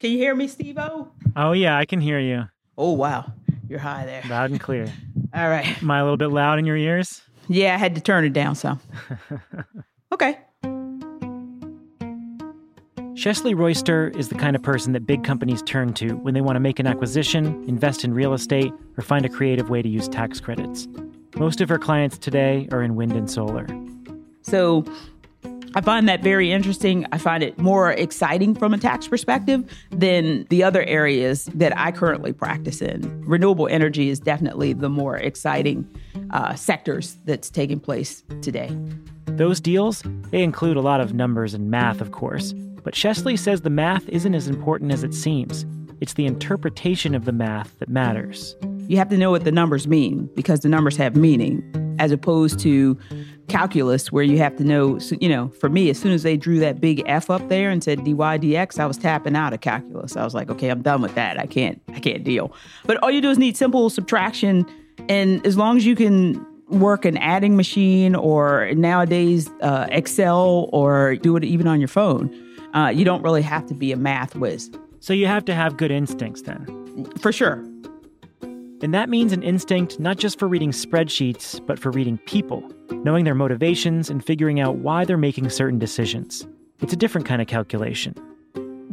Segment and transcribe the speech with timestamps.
[0.00, 1.08] Can you hear me, Steve O?
[1.34, 2.44] Oh, yeah, I can hear you.
[2.76, 3.32] Oh, wow.
[3.68, 4.22] You're high there.
[4.28, 4.86] Loud and clear.
[5.34, 5.82] All right.
[5.82, 7.20] Am I a little bit loud in your ears?
[7.48, 8.80] Yeah, I had to turn it down some.
[10.12, 10.38] okay.
[13.14, 16.54] Sheslie Royster is the kind of person that big companies turn to when they want
[16.54, 20.06] to make an acquisition, invest in real estate, or find a creative way to use
[20.08, 20.86] tax credits.
[21.36, 23.66] Most of her clients today are in wind and solar.
[24.42, 24.84] So
[25.78, 27.06] I find that very interesting.
[27.12, 31.92] I find it more exciting from a tax perspective than the other areas that I
[31.92, 33.22] currently practice in.
[33.24, 35.88] Renewable energy is definitely the more exciting
[36.32, 38.76] uh, sectors that's taking place today.
[39.26, 42.54] Those deals, they include a lot of numbers and math, of course.
[42.82, 45.64] But Sheslie says the math isn't as important as it seems.
[46.00, 48.56] It's the interpretation of the math that matters.
[48.88, 51.62] You have to know what the numbers mean because the numbers have meaning,
[52.00, 52.98] as opposed to
[53.48, 56.58] calculus where you have to know, you know, for me, as soon as they drew
[56.60, 60.16] that big F up there and said dy dx, I was tapping out of calculus.
[60.16, 61.38] I was like, okay, I'm done with that.
[61.38, 62.52] I can't, I can't deal.
[62.84, 64.66] But all you do is need simple subtraction.
[65.08, 71.16] And as long as you can work an adding machine or nowadays uh, Excel or
[71.16, 72.34] do it even on your phone,
[72.74, 74.70] uh, you don't really have to be a math whiz.
[75.00, 77.06] So you have to have good instincts then?
[77.20, 77.64] For sure.
[78.80, 83.24] And that means an instinct not just for reading spreadsheets, but for reading people, knowing
[83.24, 86.46] their motivations and figuring out why they're making certain decisions.
[86.80, 88.14] It's a different kind of calculation.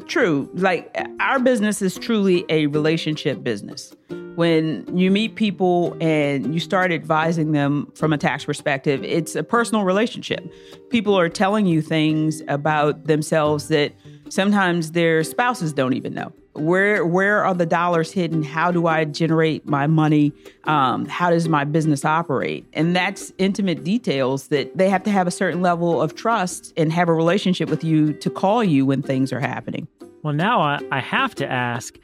[0.08, 0.50] True.
[0.56, 3.94] Like our business is truly a relationship business.
[4.36, 9.44] When you meet people and you start advising them from a tax perspective, it's a
[9.44, 10.52] personal relationship.
[10.90, 13.94] People are telling you things about themselves that
[14.30, 18.44] sometimes their spouses don't even know where where are the dollars hidden?
[18.44, 20.32] How do i generate my money?
[20.64, 22.66] Um, how does my business operate?
[22.74, 26.92] And that's intimate details that they have to have a certain level of trust and
[26.92, 29.88] have a relationship with you to call you when things are happening.
[30.24, 31.98] Well now i, I have to ask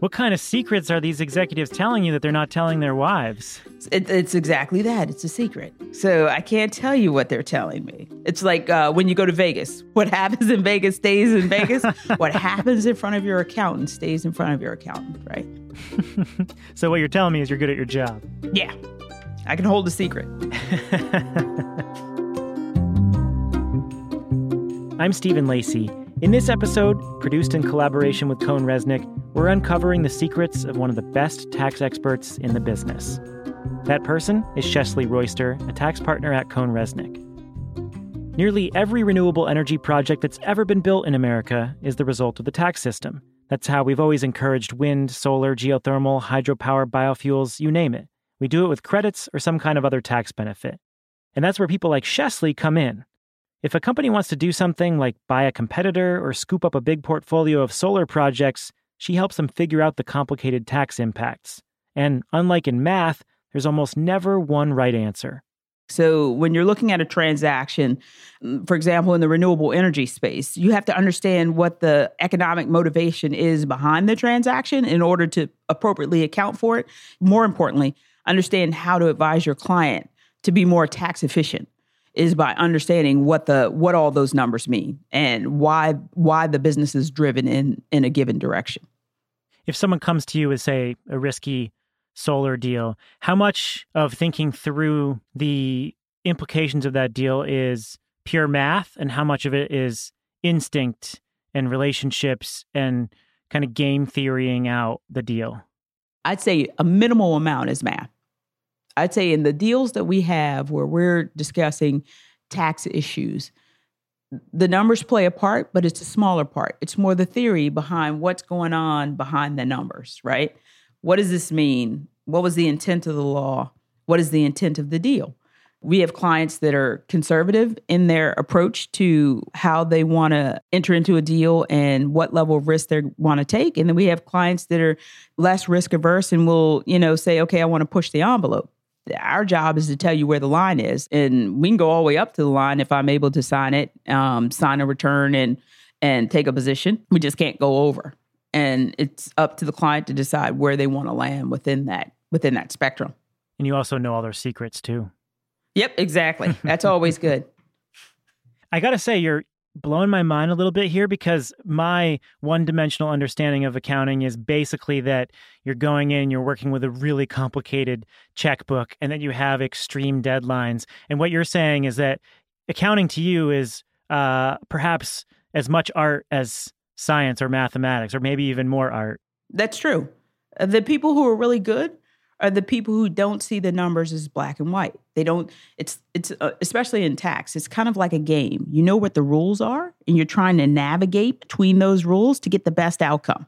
[0.00, 3.60] what kind of secrets are these executives telling you that they're not telling their wives?
[3.90, 5.08] It, it's exactly that.
[5.08, 5.72] It's a secret.
[5.92, 8.08] So I can't tell you what they're telling me.
[8.24, 9.82] It's like uh, when you go to Vegas.
[9.96, 11.82] What happens in Vegas stays in Vegas.
[12.18, 15.46] what happens in front of your accountant stays in front of your accountant, right?
[16.74, 18.22] so what you're telling me is you're good at your job.
[18.52, 18.74] Yeah.
[19.46, 20.26] I can hold a secret.
[25.00, 25.90] I'm Stephen Lacey.
[26.20, 29.04] In this episode, produced in collaboration with CohnReznick,
[29.36, 33.20] we're uncovering the secrets of one of the best tax experts in the business.
[33.84, 37.22] That person is Sheslie Royster, a tax partner at CohnReznick.
[38.38, 42.46] Nearly every renewable energy project that's ever been built in America is the result of
[42.46, 43.20] the tax system.
[43.50, 48.08] That's how we've always encouraged wind, solar, geothermal, hydropower, biofuels, you name it.
[48.40, 50.80] We do it with credits or some kind of other tax benefit.
[51.34, 53.04] And that's where people like Sheslie come in.
[53.62, 56.80] If a company wants to do something like buy a competitor or scoop up a
[56.80, 61.62] big portfolio of solar projects, she helps them figure out the complicated tax impacts.
[61.94, 65.42] And unlike in math, there's almost never one right answer.
[65.88, 67.98] So, when you're looking at a transaction,
[68.42, 72.66] mm, for example, in the renewable energy space, you have to understand what the economic
[72.66, 76.86] motivation is behind the transaction in order to appropriately account for it.
[77.20, 77.94] More importantly,
[78.26, 80.10] understand how to advise your client
[80.42, 81.68] to be more tax efficient
[82.16, 86.94] is by understanding what the what all those numbers mean and why why the business
[86.94, 88.84] is driven in in a given direction.
[89.66, 91.72] If someone comes to you with say a risky
[92.14, 95.94] solar deal, how much of thinking through the
[96.24, 100.12] implications of that deal is pure math and how much of it is
[100.42, 101.20] instinct
[101.52, 103.14] and relationships and
[103.50, 105.62] kind of game theorying out the deal?
[106.24, 108.10] I'd say a minimal amount is math.
[108.96, 112.02] I'd say in the deals that we have where we're discussing
[112.50, 113.52] tax issues,
[114.52, 116.76] the numbers play a part, but it's a smaller part.
[116.80, 120.56] It's more the theory behind what's going on behind the numbers, right?
[121.02, 122.08] What does this mean?
[122.24, 123.72] What was the intent of the law?
[124.06, 125.36] What is the intent of the deal?
[125.80, 130.94] We have clients that are conservative in their approach to how they want to enter
[130.94, 133.76] into a deal and what level of risk they want to take.
[133.76, 134.96] And then we have clients that are
[135.36, 138.72] less risk averse and will, you know, say, okay, I want to push the envelope
[139.20, 142.02] our job is to tell you where the line is and we can go all
[142.02, 144.86] the way up to the line if i'm able to sign it um, sign a
[144.86, 145.56] return and
[146.02, 147.04] and take a position.
[147.10, 148.14] We just can't go over.
[148.52, 152.12] And it's up to the client to decide where they want to land within that
[152.30, 153.14] within that spectrum.
[153.58, 155.10] And you also know all their secrets too.
[155.74, 156.54] Yep exactly.
[156.62, 157.44] That's always good.
[158.72, 159.44] I gotta say you're
[159.82, 164.36] blowing my mind a little bit here because my one dimensional understanding of accounting is
[164.36, 165.30] basically that
[165.64, 170.22] you're going in, you're working with a really complicated checkbook, and then you have extreme
[170.22, 170.86] deadlines.
[171.08, 172.20] And what you're saying is that
[172.68, 175.24] accounting to you is uh, perhaps
[175.54, 179.20] as much art as science or mathematics or maybe even more art.
[179.50, 180.08] That's true.
[180.58, 181.96] The people who are really good
[182.40, 184.94] are the people who don't see the numbers as black and white.
[185.14, 185.50] They don't.
[185.78, 187.56] It's it's uh, especially in tax.
[187.56, 188.66] It's kind of like a game.
[188.70, 192.50] You know what the rules are, and you're trying to navigate between those rules to
[192.50, 193.46] get the best outcome.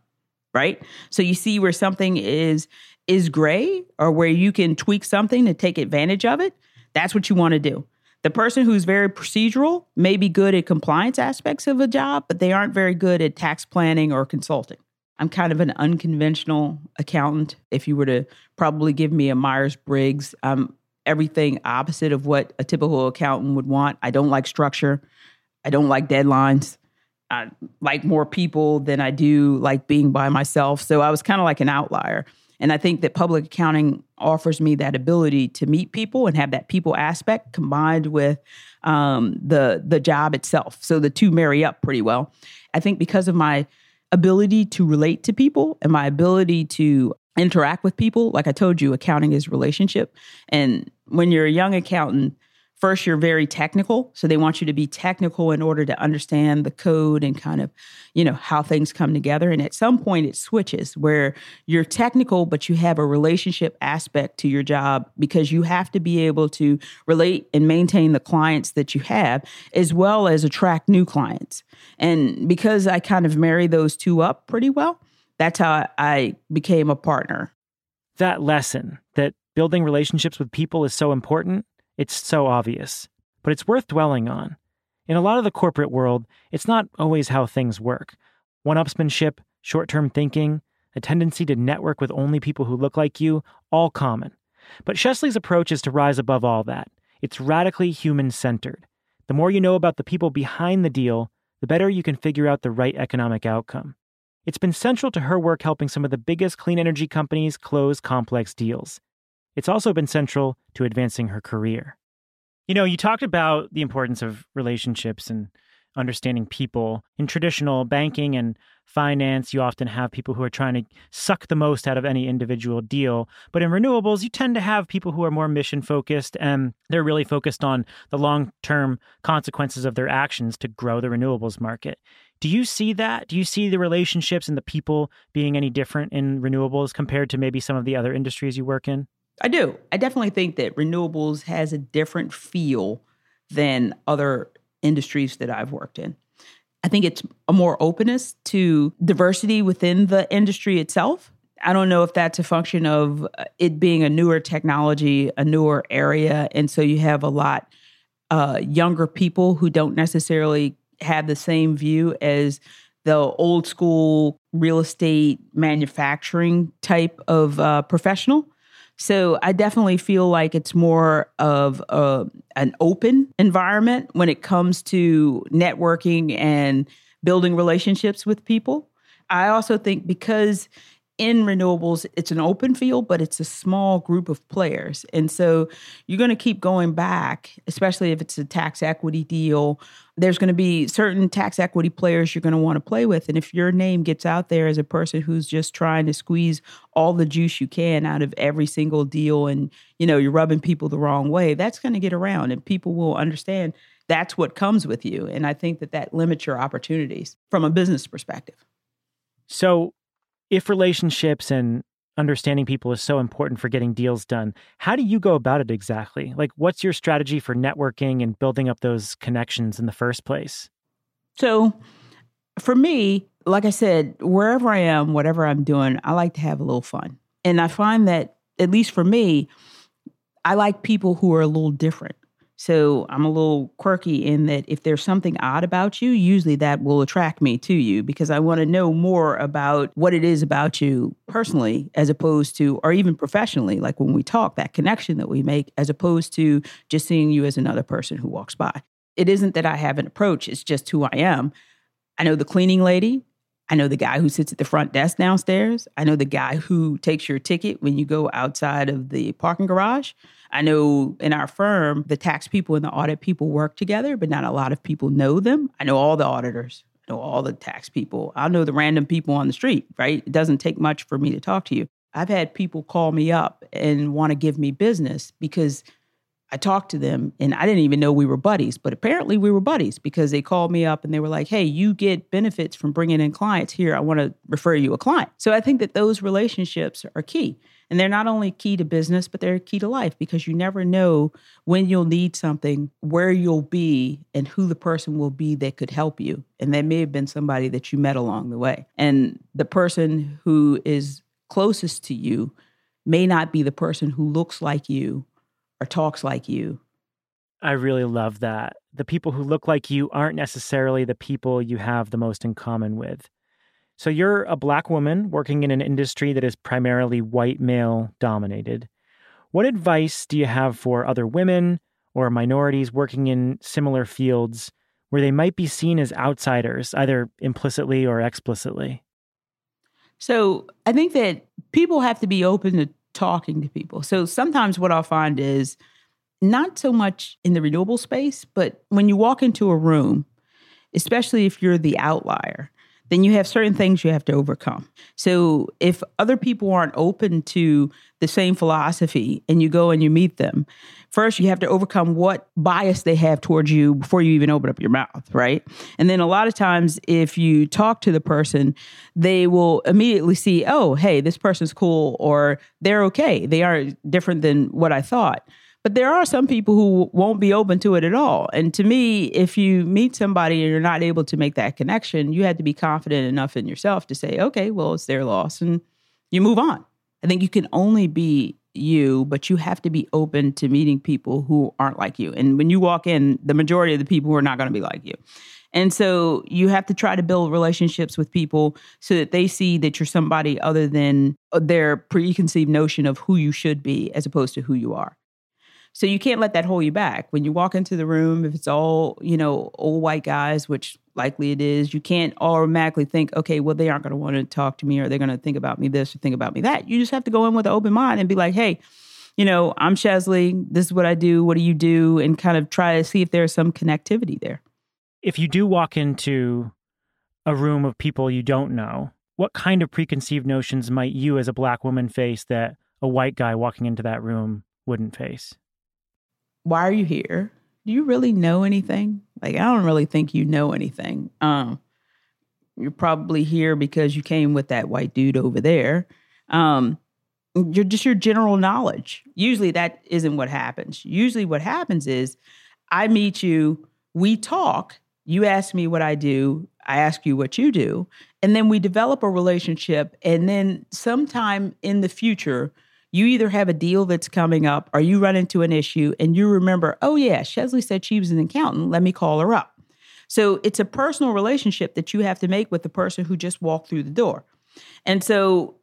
[0.55, 0.83] Right.
[1.11, 2.69] So you see where something is
[3.07, 6.55] is gray, or where you can tweak something to take advantage of it.
[6.95, 7.87] That's what you want to do.
[8.23, 12.41] The person who's very procedural may be good at compliance aspects of a job, but
[12.41, 14.79] they aren't very good at tax planning or consulting.
[15.19, 17.57] I'm kind of an unconventional accountant.
[17.71, 18.25] If you were to
[18.57, 20.75] probably give me a Myers Briggs, I'm
[21.07, 23.99] everything opposite of what a typical accountant would want.
[24.03, 25.01] I don't like structure.
[25.65, 26.77] I don't like deadlines.
[27.31, 27.51] I
[27.81, 30.81] like more people than I do like being by myself.
[30.81, 32.25] So I was kind of like an outlier.
[32.61, 36.51] And I think that public accounting offers me that ability to meet people and have
[36.51, 38.39] that people aspect combined with
[38.83, 40.79] um, the the job itself.
[40.81, 42.33] So the two marry up pretty well.
[42.75, 43.67] I think because of my
[44.13, 48.31] ability to relate to people and my ability to interact with people.
[48.33, 50.15] Like I told you, accounting is relationship.
[50.49, 52.37] And when you're a young accountant,
[52.79, 56.65] first you're very technical so they want you to be technical in order to understand
[56.65, 57.71] the code and kind of
[58.15, 59.51] you know how things come together.
[59.51, 61.35] And at some point it switches where
[61.67, 66.01] you're technical but you have a relationship aspect to your job because you have to
[66.01, 70.89] be able to relate and maintain the clients that you have as well as attract
[70.89, 71.63] new clients.
[71.99, 75.01] And because i kind of marry those two up pretty well
[75.39, 77.53] that's how i became a partner.
[78.17, 81.65] That lesson that building relationships with people is so important
[81.99, 83.09] it's so obvious,
[83.43, 84.57] but it's worth dwelling on.
[85.09, 88.15] In a lot of the corporate world, it's not always how things work.
[88.63, 90.63] One upsmanship, short term thinking,
[90.95, 93.43] a tendency to network with only people who look like you,
[93.73, 94.33] all common.
[94.85, 96.89] But Sheslie's approach is to rise above all that.
[97.21, 98.87] It's radically human centered.
[99.27, 101.31] The more you know about the people behind the deal,
[101.61, 103.97] the better you can figure out the right economic outcome.
[104.47, 108.01] It's been central to her work helping some of the biggest clean energy companies close
[108.01, 109.01] complex deals.
[109.59, 111.97] It's also been central to advancing her career.
[112.69, 115.49] You know, you talked about the importance of relationships and
[115.97, 117.03] understanding people.
[117.19, 121.57] In traditional banking and finance, you often have people who are trying to suck the
[121.57, 123.29] most out of any individual deal.
[123.51, 127.03] But in renewables, you tend to have people who are more mission focused and they're
[127.03, 131.99] really focused on the long term consequences of their actions to grow the renewables market.
[132.39, 133.27] Do you see that?
[133.27, 137.39] Do you see the relationships and the people being any different in renewables compared to
[137.39, 139.09] maybe some of the other industries you work in?
[139.41, 139.77] I do.
[139.93, 143.03] I definitely think that renewables has a different feel
[143.51, 144.51] than other
[144.83, 146.17] industries that I've worked in.
[146.85, 151.33] I think it's a more openness to diversity within the industry itself.
[151.63, 155.45] I don't know if that's a function of uh, it being a newer technology, a
[155.45, 157.73] newer area, and so you have a lot
[158.31, 162.61] uh, younger people who don't necessarily have the same view as
[163.05, 168.47] the old school real estate manufacturing type of uh, professional.
[168.99, 174.83] So I definitely feel like it's more of a, an open environment when it comes
[174.85, 176.89] to networking and
[177.23, 178.91] building relationships with people.
[179.31, 180.69] I also think because
[181.19, 185.05] in renewables, it's an open field, but it's a small group of players.
[185.13, 185.69] And so
[186.07, 189.81] you're going to keep going back, especially if it's a tax equity deal.
[190.17, 193.29] There's going to be certain tax equity players you're going to want to play with.
[193.29, 196.63] And if your name gets out there as a person who's just trying to squeeze
[196.93, 200.61] all the juice you can out of every single deal and, you know, you're rubbing
[200.61, 203.73] people the wrong way, that's going to get around and people will understand
[204.07, 205.27] that's what comes with you.
[205.27, 208.65] And I think that that limits your opportunities from a business perspective.
[209.49, 209.93] So
[210.51, 211.83] if relationships and
[212.17, 215.71] understanding people is so important for getting deals done, how do you go about it
[215.71, 216.35] exactly?
[216.37, 220.69] Like, what's your strategy for networking and building up those connections in the first place?
[221.39, 221.73] So,
[222.59, 226.61] for me, like I said, wherever I am, whatever I'm doing, I like to have
[226.61, 227.19] a little fun.
[227.45, 229.49] And I find that, at least for me,
[230.45, 232.17] I like people who are a little different.
[232.61, 236.83] So I'm a little quirky in that if there's something odd about you, usually that
[236.83, 240.43] will attract me to you because I want to know more about what it is
[240.43, 245.19] about you personally, as opposed to, or even professionally, like when we talk, that connection
[245.19, 248.83] that we make, as opposed to just seeing you as another person who walks by.
[249.15, 251.53] It isn't that I have an approach, it's just who I am.
[252.19, 253.23] I know the cleaning lady.
[253.71, 255.87] I know the guy who sits at the front desk downstairs.
[255.97, 259.67] I know the guy who takes your ticket when you go outside of the parking
[259.67, 260.13] garage.
[260.51, 264.29] I know in our firm, the tax people and the audit people work together, but
[264.29, 265.71] not a lot of people know them.
[265.79, 268.33] I know all the auditors, I know all the tax people.
[268.35, 270.23] I know the random people on the street, right?
[270.27, 271.89] It doesn't take much for me to talk to you.
[272.15, 275.85] I've had people call me up and want to give me business because
[276.51, 279.51] I talked to them and I didn't even know we were buddies, but apparently we
[279.51, 282.75] were buddies because they called me up and they were like, hey, you get benefits
[282.75, 283.95] from bringing in clients here.
[283.95, 285.31] I want to refer you a client.
[285.37, 287.59] So I think that those relationships are key.
[287.91, 290.85] And they're not only key to business, but they're key to life because you never
[290.85, 291.33] know
[291.65, 295.91] when you'll need something, where you'll be, and who the person will be that could
[295.91, 296.45] help you.
[296.61, 298.87] And that may have been somebody that you met along the way.
[298.97, 302.53] And the person who is closest to you
[303.07, 305.25] may not be the person who looks like you
[305.81, 306.81] or talks like you.
[307.63, 308.77] I really love that.
[308.93, 312.55] The people who look like you aren't necessarily the people you have the most in
[312.55, 313.29] common with.
[313.99, 318.89] So you're a black woman working in an industry that is primarily white male dominated.
[319.51, 321.81] What advice do you have for other women
[322.15, 324.71] or minorities working in similar fields
[325.11, 329.03] where they might be seen as outsiders, either implicitly or explicitly?
[330.19, 334.05] So I think that people have to be open to talking to people.
[334.05, 335.77] So sometimes what I'll find is
[336.41, 340.25] not so much in the renewable space, but when you walk into a room,
[340.95, 342.71] especially if you're the outlier,
[343.11, 344.89] then you have certain things you have to overcome.
[345.17, 350.11] So if other people aren't open to the same philosophy and you go and you
[350.11, 350.67] meet them,
[351.11, 354.69] first you have to overcome what bias they have towards you before you even open
[354.69, 355.63] up your mouth, right?
[355.99, 358.75] And then a lot of times if you talk to the person,
[359.17, 363.47] they will immediately see, oh, hey, this person's cool or they're okay.
[363.47, 365.49] They are different than what I thought.
[365.89, 368.51] But there are some people who won't be open to it at all.
[368.53, 372.35] And to me, if you meet somebody and you're not able to make that connection,
[372.35, 375.63] you had to be confident enough in yourself to say, okay, well, it's their loss
[375.63, 375.81] and
[376.31, 376.85] you move on.
[377.25, 381.01] I think you can only be you, but you have to be open to meeting
[381.01, 382.35] people who aren't like you.
[382.35, 384.75] And when you walk in, the majority of the people who are not going to
[384.75, 385.15] be like you.
[385.73, 389.79] And so you have to try to build relationships with people so that they see
[389.79, 394.53] that you're somebody other than their preconceived notion of who you should be as opposed
[394.53, 395.17] to who you are.
[395.99, 397.27] So you can't let that hold you back.
[397.31, 400.97] When you walk into the room, if it's all, you know, old white guys, which
[401.17, 404.45] likely it is, you can't automatically think, okay, well, they aren't going to want to
[404.45, 406.61] talk to me or they're going to think about me this or think about me
[406.61, 406.89] that.
[406.89, 408.79] You just have to go in with an open mind and be like, hey,
[409.37, 410.65] you know, I'm Sheslie.
[410.71, 411.43] This is what I do.
[411.43, 412.21] What do you do?
[412.21, 414.63] And kind of try to see if there's some connectivity there.
[415.21, 416.71] If you do walk into
[417.45, 421.49] a room of people you don't know, what kind of preconceived notions might you as
[421.49, 425.57] a black woman face that a white guy walking into that room wouldn't face?
[426.69, 427.51] Why are you here?
[427.87, 429.23] Do you really know anything?
[429.41, 431.31] Like, I don't really think you know anything.
[431.41, 431.81] Um,
[432.77, 436.07] you're probably here because you came with that white dude over there.
[436.49, 436.99] Um,
[437.55, 439.23] you're just your general knowledge.
[439.35, 441.05] Usually that isn't what happens.
[441.05, 442.37] Usually what happens is
[442.91, 447.59] I meet you, we talk, you ask me what I do, I ask you what
[447.59, 448.07] you do,
[448.43, 450.17] and then we develop a relationship.
[450.23, 452.73] And then sometime in the future,
[453.13, 456.37] you either have a deal that's coming up or you run into an issue and
[456.37, 458.91] you remember, oh, yeah, Sheslie said she was an accountant.
[458.91, 459.81] Let me call her up.
[460.29, 463.63] So it's a personal relationship that you have to make with the person who just
[463.63, 464.45] walked through the door.
[465.07, 465.77] And so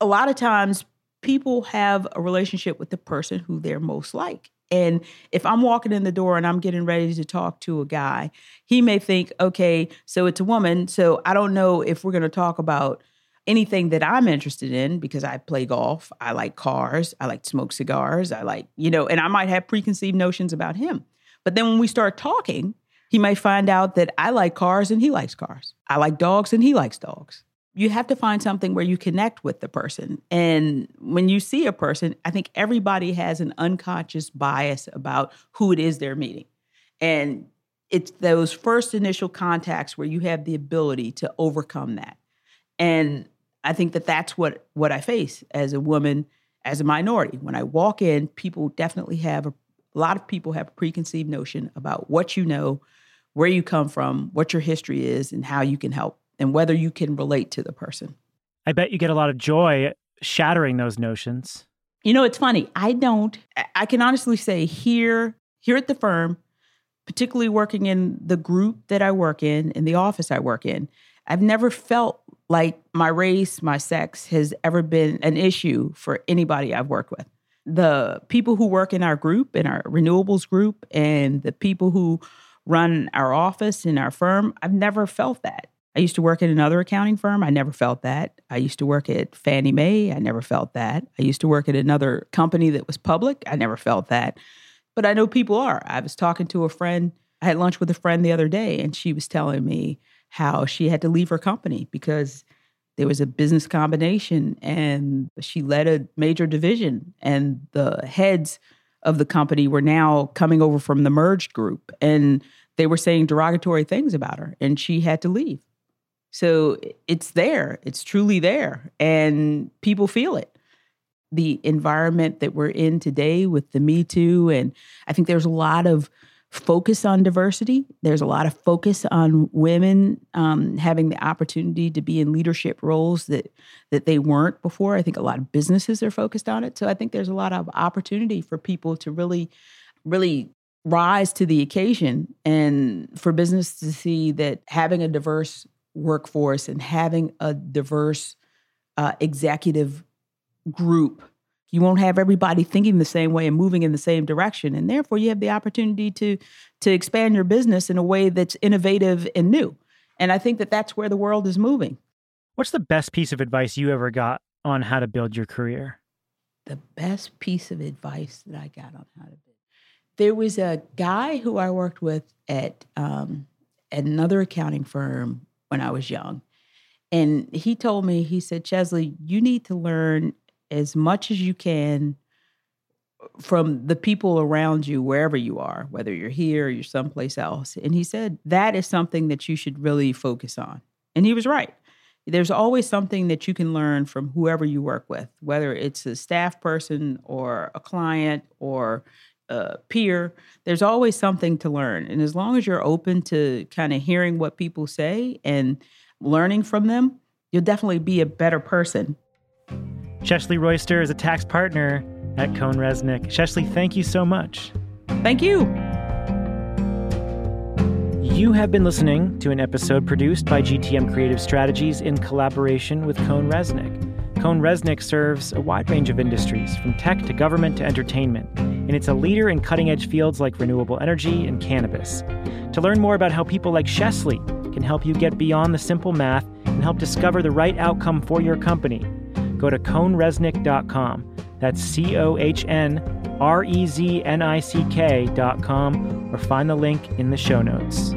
[0.00, 0.86] a lot of times
[1.20, 4.50] people have a relationship with the person who they're most like.
[4.70, 7.86] And if I'm walking in the door and I'm getting ready to talk to a
[7.86, 8.30] guy,
[8.64, 10.88] he may think, okay, so it's a woman.
[10.88, 13.02] So I don't know if we're going to talk about
[13.46, 17.50] anything that I'm interested in because I play golf, I like cars, I like to
[17.50, 21.04] smoke cigars, I like, you know, and I might have preconceived notions about him.
[21.44, 22.74] But then when we start talking,
[23.10, 25.74] he might find out that I like cars and he likes cars.
[25.88, 27.44] I like dogs and he likes dogs.
[27.74, 30.20] You have to find something where you connect with the person.
[30.30, 35.72] And when you see a person, I think everybody has an unconscious bias about who
[35.72, 36.46] it is they're meeting.
[37.00, 37.46] And
[37.90, 42.16] it's those first initial contacts where you have the ability to overcome that.
[42.80, 43.28] And
[43.62, 46.26] I think that that's what what I face as a woman,
[46.64, 47.38] as a minority.
[47.38, 49.50] When I walk in, people definitely have a,
[49.94, 52.80] a lot of people have a preconceived notion about what you know,
[53.34, 56.74] where you come from, what your history is, and how you can help, and whether
[56.74, 58.16] you can relate to the person.
[58.66, 61.66] I bet you get a lot of joy shattering those notions.
[62.02, 62.70] You know, it's funny.
[62.74, 63.36] I don't.
[63.74, 66.38] I can honestly say here, here at the firm,
[67.04, 70.88] particularly working in the group that I work in, in the office I work in,
[71.26, 76.74] I've never felt like my race, my sex has ever been an issue for anybody
[76.74, 77.26] I've worked with.
[77.64, 82.20] The people who work in our group, in our renewables group, and the people who
[82.66, 85.68] run our office in our firm, I've never felt that.
[85.96, 87.44] I used to work at another accounting firm.
[87.44, 88.40] I never felt that.
[88.50, 90.12] I used to work at Fannie Mae.
[90.12, 91.06] I never felt that.
[91.18, 93.44] I used to work at another company that was public.
[93.46, 94.38] I never felt that.
[94.96, 95.80] But I know people are.
[95.84, 97.12] I was talking to a friend.
[97.42, 100.64] I had lunch with a friend the other day, and she was telling me how
[100.64, 102.44] she had to leave her company because
[102.96, 108.58] there was a business combination and she led a major division and the heads
[109.02, 112.42] of the company were now coming over from the merged group and
[112.76, 115.60] they were saying derogatory things about her and she had to leave.
[116.30, 120.56] So it's there, it's truly there, and people feel it.
[121.32, 124.72] The environment that we're in today with the Me Too, and
[125.06, 126.08] I think there's a lot of
[126.50, 127.84] focus on diversity.
[128.02, 132.82] There's a lot of focus on women um, having the opportunity to be in leadership
[132.82, 133.52] roles that
[133.90, 134.96] that they weren't before.
[134.96, 136.76] I think a lot of businesses are focused on it.
[136.76, 139.48] So I think there's a lot of opportunity for people to really,
[140.04, 140.50] really
[140.84, 146.82] rise to the occasion and for business to see that having a diverse workforce and
[146.82, 148.34] having a diverse
[148.96, 150.04] uh, executive
[150.70, 151.22] group
[151.70, 154.74] you won't have everybody thinking the same way and moving in the same direction.
[154.74, 156.36] And therefore you have the opportunity to
[156.80, 159.76] to expand your business in a way that's innovative and new.
[160.18, 161.98] And i think that that's where the world is moving.
[162.56, 166.00] What's the best piece of advice you ever got on how to build your career?
[166.66, 169.56] The best piece of advice that i got on how to build.
[170.16, 173.46] There was a guy who i worked with at um,
[173.92, 176.42] at another accounting firm when i was young.
[177.12, 180.34] And he told me he said sheslie you need to learn
[180.70, 182.16] as much as you can
[183.40, 187.76] from the people around you, wherever you are, whether you're here or you're someplace else.
[187.76, 190.80] And he said that is something that you should really focus on.
[191.14, 191.74] And he was right.
[192.26, 196.16] There's always something that you can learn from whoever you work with, whether it's a
[196.16, 199.04] staff person or a client or
[199.48, 200.34] a peer.
[200.64, 202.06] There's always something to learn.
[202.06, 205.76] And as long as you're open to kind of hearing what people say and
[206.20, 207.16] learning from them,
[207.50, 209.16] you'll definitely be a better person.
[210.22, 212.04] Sheslie Royster is a tax partner
[212.36, 213.26] at CohnReznick.
[213.26, 214.72] Sheslie, thank you so much.
[215.22, 215.60] Thank you.
[218.22, 223.16] You have been listening to an episode produced by GTM Creative Strategies in collaboration with
[223.18, 224.10] CohnReznick.
[224.40, 228.94] Cohn Resnick serves a wide range of industries, from tech to government to entertainment, and
[228.94, 232.22] it's a leader in cutting edge fields like renewable energy and cannabis.
[232.72, 236.12] To learn more about how people like Sheslie can help you get beyond the simple
[236.12, 239.04] math and help discover the right outcome for your company,
[239.60, 241.36] go to cohnreznick.com.
[241.60, 242.98] That's C O H N
[243.40, 248.14] R E Z N I C K.com or find the link in the show notes.